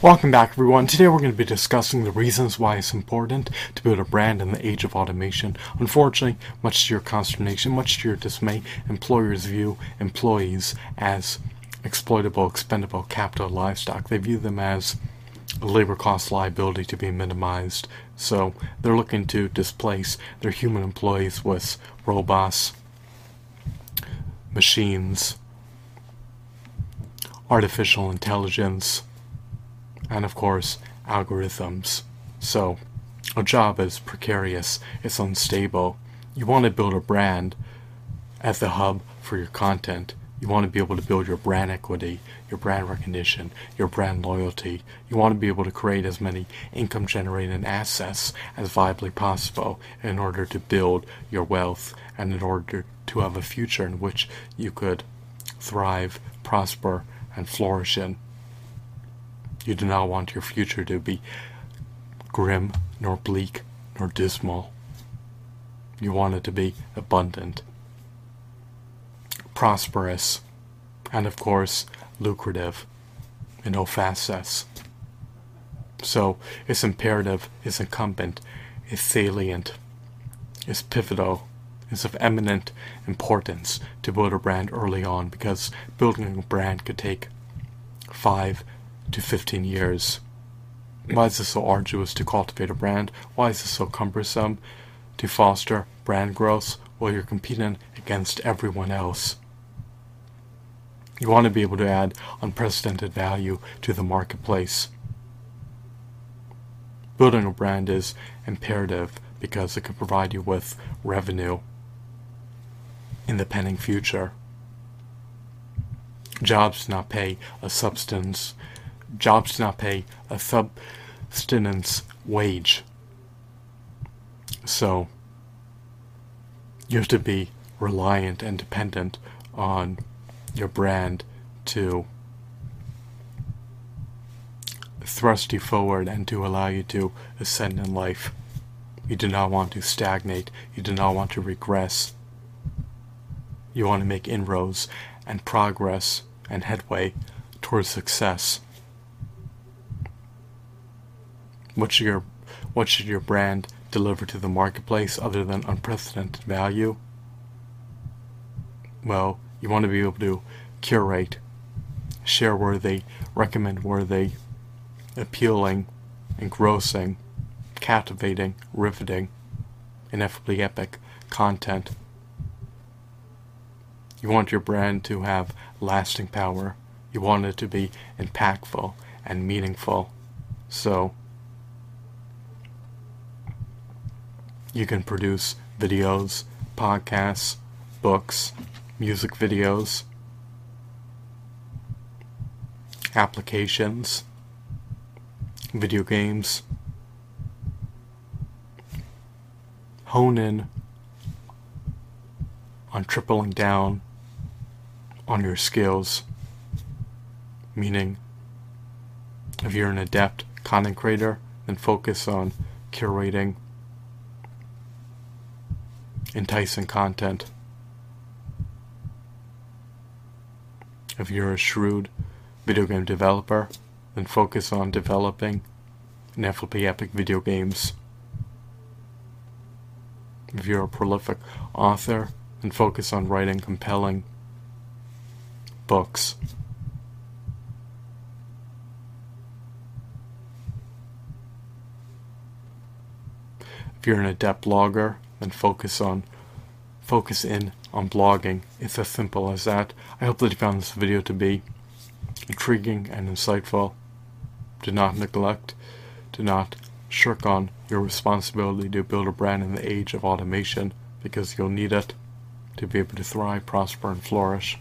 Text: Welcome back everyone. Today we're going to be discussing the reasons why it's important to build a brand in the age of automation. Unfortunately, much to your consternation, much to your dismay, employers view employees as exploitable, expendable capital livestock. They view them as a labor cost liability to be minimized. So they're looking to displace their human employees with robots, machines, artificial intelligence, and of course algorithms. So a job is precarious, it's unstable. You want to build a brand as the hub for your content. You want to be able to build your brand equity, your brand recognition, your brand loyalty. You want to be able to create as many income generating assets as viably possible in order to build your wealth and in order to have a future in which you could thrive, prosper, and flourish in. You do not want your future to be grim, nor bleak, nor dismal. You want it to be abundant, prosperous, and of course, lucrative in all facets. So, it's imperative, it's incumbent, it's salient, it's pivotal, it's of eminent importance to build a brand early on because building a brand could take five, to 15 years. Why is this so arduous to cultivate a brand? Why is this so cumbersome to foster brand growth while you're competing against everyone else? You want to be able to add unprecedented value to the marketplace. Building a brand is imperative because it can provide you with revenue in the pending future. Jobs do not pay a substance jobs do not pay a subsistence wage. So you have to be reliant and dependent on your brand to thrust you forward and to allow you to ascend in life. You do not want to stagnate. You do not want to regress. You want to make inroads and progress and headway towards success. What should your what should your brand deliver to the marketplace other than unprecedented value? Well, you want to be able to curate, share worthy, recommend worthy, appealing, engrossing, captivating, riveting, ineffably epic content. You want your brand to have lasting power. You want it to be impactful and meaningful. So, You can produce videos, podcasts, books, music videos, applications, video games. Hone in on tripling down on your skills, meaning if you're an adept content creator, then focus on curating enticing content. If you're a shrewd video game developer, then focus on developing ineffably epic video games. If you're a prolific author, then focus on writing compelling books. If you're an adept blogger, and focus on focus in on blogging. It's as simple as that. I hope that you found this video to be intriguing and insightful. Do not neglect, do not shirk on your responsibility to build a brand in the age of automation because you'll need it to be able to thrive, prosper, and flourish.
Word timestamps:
Welcome 0.00 0.30
back 0.30 0.50
everyone. 0.50 0.86
Today 0.86 1.08
we're 1.08 1.18
going 1.18 1.32
to 1.32 1.36
be 1.36 1.44
discussing 1.44 2.04
the 2.04 2.12
reasons 2.12 2.56
why 2.56 2.76
it's 2.76 2.94
important 2.94 3.50
to 3.74 3.82
build 3.82 3.98
a 3.98 4.04
brand 4.04 4.40
in 4.40 4.52
the 4.52 4.64
age 4.64 4.84
of 4.84 4.94
automation. 4.94 5.56
Unfortunately, 5.80 6.38
much 6.62 6.86
to 6.86 6.94
your 6.94 7.00
consternation, 7.00 7.72
much 7.72 7.98
to 7.98 8.08
your 8.08 8.16
dismay, 8.16 8.62
employers 8.88 9.46
view 9.46 9.76
employees 9.98 10.76
as 10.96 11.40
exploitable, 11.82 12.46
expendable 12.46 13.06
capital 13.08 13.48
livestock. 13.48 14.08
They 14.08 14.18
view 14.18 14.38
them 14.38 14.60
as 14.60 14.94
a 15.60 15.66
labor 15.66 15.96
cost 15.96 16.30
liability 16.30 16.84
to 16.84 16.96
be 16.96 17.10
minimized. 17.10 17.88
So 18.14 18.54
they're 18.80 18.96
looking 18.96 19.26
to 19.26 19.48
displace 19.48 20.16
their 20.42 20.52
human 20.52 20.84
employees 20.84 21.44
with 21.44 21.76
robots, 22.06 22.72
machines, 24.54 25.38
artificial 27.50 28.12
intelligence, 28.12 29.02
and 30.10 30.24
of 30.24 30.34
course 30.34 30.78
algorithms. 31.06 32.02
So 32.40 32.78
a 33.36 33.42
job 33.42 33.80
is 33.80 33.98
precarious, 33.98 34.80
it's 35.02 35.18
unstable. 35.18 35.98
You 36.34 36.46
want 36.46 36.64
to 36.64 36.70
build 36.70 36.94
a 36.94 37.00
brand 37.00 37.56
as 38.40 38.58
the 38.58 38.70
hub 38.70 39.02
for 39.20 39.36
your 39.36 39.46
content. 39.46 40.14
You 40.40 40.46
want 40.46 40.64
to 40.64 40.70
be 40.70 40.78
able 40.78 40.94
to 40.94 41.02
build 41.02 41.26
your 41.26 41.36
brand 41.36 41.70
equity, 41.72 42.20
your 42.48 42.58
brand 42.58 42.88
recognition, 42.88 43.50
your 43.76 43.88
brand 43.88 44.24
loyalty. 44.24 44.82
You 45.10 45.16
want 45.16 45.34
to 45.34 45.38
be 45.38 45.48
able 45.48 45.64
to 45.64 45.72
create 45.72 46.04
as 46.04 46.20
many 46.20 46.46
income 46.72 47.06
generating 47.06 47.64
assets 47.64 48.32
as 48.56 48.68
viably 48.68 49.12
possible 49.12 49.80
in 50.00 50.18
order 50.18 50.46
to 50.46 50.60
build 50.60 51.06
your 51.28 51.42
wealth 51.42 51.92
and 52.16 52.32
in 52.32 52.40
order 52.40 52.84
to 53.08 53.20
have 53.20 53.36
a 53.36 53.42
future 53.42 53.84
in 53.84 53.98
which 53.98 54.28
you 54.56 54.70
could 54.70 55.02
thrive, 55.58 56.20
prosper, 56.44 57.04
and 57.34 57.48
flourish 57.48 57.98
in. 57.98 58.16
You 59.68 59.74
do 59.74 59.84
not 59.84 60.08
want 60.08 60.34
your 60.34 60.40
future 60.40 60.82
to 60.82 60.98
be 60.98 61.20
grim, 62.32 62.72
nor 63.00 63.18
bleak, 63.18 63.64
nor 63.98 64.08
dismal. 64.08 64.72
You 66.00 66.10
want 66.10 66.32
it 66.32 66.44
to 66.44 66.52
be 66.52 66.72
abundant, 66.96 67.60
prosperous, 69.54 70.40
and 71.12 71.26
of 71.26 71.36
course, 71.36 71.84
lucrative 72.18 72.86
in 73.62 73.76
all 73.76 73.84
facets. 73.84 74.64
So, 76.02 76.38
it's 76.66 76.82
imperative, 76.82 77.50
it's 77.62 77.78
incumbent, 77.78 78.40
it's 78.88 79.02
salient, 79.02 79.74
it's 80.66 80.80
pivotal, 80.80 81.46
it's 81.90 82.06
of 82.06 82.16
eminent 82.20 82.72
importance 83.06 83.80
to 84.00 84.12
build 84.12 84.32
a 84.32 84.38
brand 84.38 84.70
early 84.72 85.04
on 85.04 85.28
because 85.28 85.70
building 85.98 86.38
a 86.38 86.40
brand 86.40 86.86
could 86.86 86.96
take 86.96 87.28
five, 88.10 88.64
to 89.12 89.20
15 89.20 89.64
years. 89.64 90.20
Why 91.10 91.26
is 91.26 91.38
this 91.38 91.48
so 91.48 91.66
arduous 91.66 92.12
to 92.14 92.24
cultivate 92.24 92.70
a 92.70 92.74
brand? 92.74 93.10
Why 93.34 93.50
is 93.50 93.62
this 93.62 93.70
so 93.70 93.86
cumbersome 93.86 94.58
to 95.16 95.26
foster 95.28 95.86
brand 96.04 96.34
growth 96.34 96.76
while 96.98 97.12
you're 97.12 97.22
competing 97.22 97.78
against 97.96 98.40
everyone 98.40 98.90
else? 98.90 99.36
You 101.20 101.30
want 101.30 101.44
to 101.44 101.50
be 101.50 101.62
able 101.62 101.78
to 101.78 101.88
add 101.88 102.14
unprecedented 102.42 103.12
value 103.12 103.58
to 103.82 103.92
the 103.92 104.02
marketplace. 104.02 104.88
Building 107.16 107.44
a 107.44 107.50
brand 107.50 107.88
is 107.88 108.14
imperative 108.46 109.18
because 109.40 109.76
it 109.76 109.82
can 109.82 109.94
provide 109.94 110.32
you 110.32 110.40
with 110.40 110.76
revenue 111.02 111.60
in 113.26 113.36
the 113.36 113.46
pending 113.46 113.76
future. 113.76 114.32
Jobs 116.42 116.86
do 116.86 116.92
not 116.92 117.08
pay 117.08 117.36
a 117.60 117.68
substance 117.68 118.54
jobs 119.16 119.56
do 119.56 119.62
not 119.62 119.78
pay 119.78 120.04
a 120.28 120.38
subsistence 120.38 122.02
wage. 122.26 122.84
So 124.64 125.08
you 126.88 126.98
have 126.98 127.08
to 127.08 127.18
be 127.18 127.50
reliant 127.80 128.42
and 128.42 128.58
dependent 128.58 129.18
on 129.54 129.98
your 130.54 130.68
brand 130.68 131.24
to 131.66 132.06
thrust 135.02 135.52
you 135.52 135.60
forward 135.60 136.08
and 136.08 136.28
to 136.28 136.44
allow 136.44 136.68
you 136.68 136.82
to 136.84 137.12
ascend 137.40 137.78
in 137.78 137.94
life. 137.94 138.32
You 139.08 139.16
do 139.16 139.28
not 139.28 139.50
want 139.50 139.72
to 139.72 139.80
stagnate. 139.80 140.50
You 140.74 140.82
do 140.82 140.92
not 140.92 141.14
want 141.14 141.30
to 141.32 141.40
regress. 141.40 142.12
You 143.72 143.86
want 143.86 144.02
to 144.02 144.06
make 144.06 144.28
inroads 144.28 144.86
and 145.26 145.44
progress 145.44 146.22
and 146.50 146.64
headway 146.64 147.14
towards 147.62 147.88
success. 147.88 148.60
What 151.78 151.92
should 151.92 152.06
your 152.06 152.24
what 152.74 152.88
should 152.88 153.06
your 153.06 153.20
brand 153.20 153.68
deliver 153.92 154.26
to 154.26 154.38
the 154.38 154.48
marketplace 154.48 155.16
other 155.16 155.44
than 155.44 155.62
unprecedented 155.64 156.42
value? 156.42 156.96
Well, 159.04 159.38
you 159.60 159.68
want 159.68 159.84
to 159.84 159.88
be 159.88 160.00
able 160.00 160.18
to 160.18 160.42
curate, 160.80 161.38
share 162.24 162.56
worthy, 162.56 163.02
recommend 163.36 163.84
worthy, 163.84 164.32
appealing, 165.16 165.86
engrossing, 166.36 167.16
captivating, 167.76 168.56
riveting, 168.74 169.28
ineffably 170.10 170.60
epic 170.60 170.98
content. 171.30 171.90
You 174.20 174.30
want 174.30 174.50
your 174.50 174.60
brand 174.60 175.04
to 175.04 175.22
have 175.22 175.54
lasting 175.80 176.26
power. 176.26 176.74
You 177.12 177.20
want 177.20 177.46
it 177.46 177.56
to 177.58 177.68
be 177.68 177.92
impactful 178.18 178.94
and 179.24 179.46
meaningful. 179.46 180.10
So, 180.68 181.14
You 184.74 184.86
can 184.86 185.02
produce 185.02 185.56
videos, 185.78 186.44
podcasts, 186.76 187.56
books, 188.02 188.52
music 188.98 189.32
videos, 189.32 190.02
applications, 193.14 194.24
video 195.72 196.02
games. 196.02 196.62
Hone 200.06 200.38
in 200.38 200.68
on 202.92 203.04
tripling 203.04 203.50
down 203.50 204.00
on 205.26 205.42
your 205.42 205.56
skills, 205.56 206.22
meaning 207.74 208.16
if 209.62 209.74
you're 209.74 209.90
an 209.90 209.98
adept 209.98 210.44
content 210.64 210.96
creator, 210.96 211.38
then 211.66 211.76
focus 211.76 212.28
on 212.28 212.52
curating 212.92 213.56
enticing 216.38 216.86
content. 216.86 217.46
If 221.18 221.32
you're 221.32 221.52
a 221.52 221.56
shrewd 221.56 222.08
video 222.64 222.86
game 222.86 223.04
developer, 223.04 223.68
then 224.14 224.24
focus 224.24 224.72
on 224.72 224.92
developing 224.92 225.62
ineffably 226.36 226.86
epic 226.86 227.10
video 227.10 227.40
games. 227.40 227.92
If 230.54 230.64
you're 230.64 230.84
a 230.84 230.88
prolific 230.88 231.38
author, 231.74 232.28
then 232.62 232.70
focus 232.70 233.12
on 233.12 233.26
writing 233.26 233.58
compelling 233.58 234.22
books. 235.88 236.36
If 243.98 244.06
you're 244.06 244.20
an 244.20 244.26
adept 244.26 244.64
blogger, 244.64 245.16
and 245.40 245.52
focus 245.54 246.00
on 246.00 246.24
focus 247.00 247.44
in 247.44 247.72
on 247.92 248.08
blogging. 248.08 248.60
It's 248.80 248.98
as 248.98 249.08
simple 249.08 249.50
as 249.50 249.64
that. 249.64 249.94
I 250.20 250.26
hope 250.26 250.38
that 250.38 250.50
you 250.50 250.56
found 250.56 250.80
this 250.80 250.92
video 250.92 251.20
to 251.22 251.32
be 251.32 251.62
intriguing 252.48 253.08
and 253.10 253.28
insightful. 253.28 253.94
Do 254.82 254.92
not 254.92 255.16
neglect, 255.16 255.74
do 256.32 256.42
not 256.42 256.76
shirk 257.08 257.46
on 257.46 257.70
your 257.88 258.00
responsibility 258.00 258.88
to 258.90 259.02
build 259.02 259.26
a 259.26 259.32
brand 259.32 259.62
in 259.62 259.74
the 259.74 259.90
age 259.90 260.12
of 260.12 260.24
automation 260.24 260.92
because 261.22 261.56
you'll 261.56 261.70
need 261.70 261.92
it 261.92 262.14
to 262.76 262.86
be 262.86 262.98
able 262.98 263.16
to 263.16 263.24
thrive, 263.24 263.66
prosper, 263.66 264.10
and 264.10 264.22
flourish. 264.22 264.78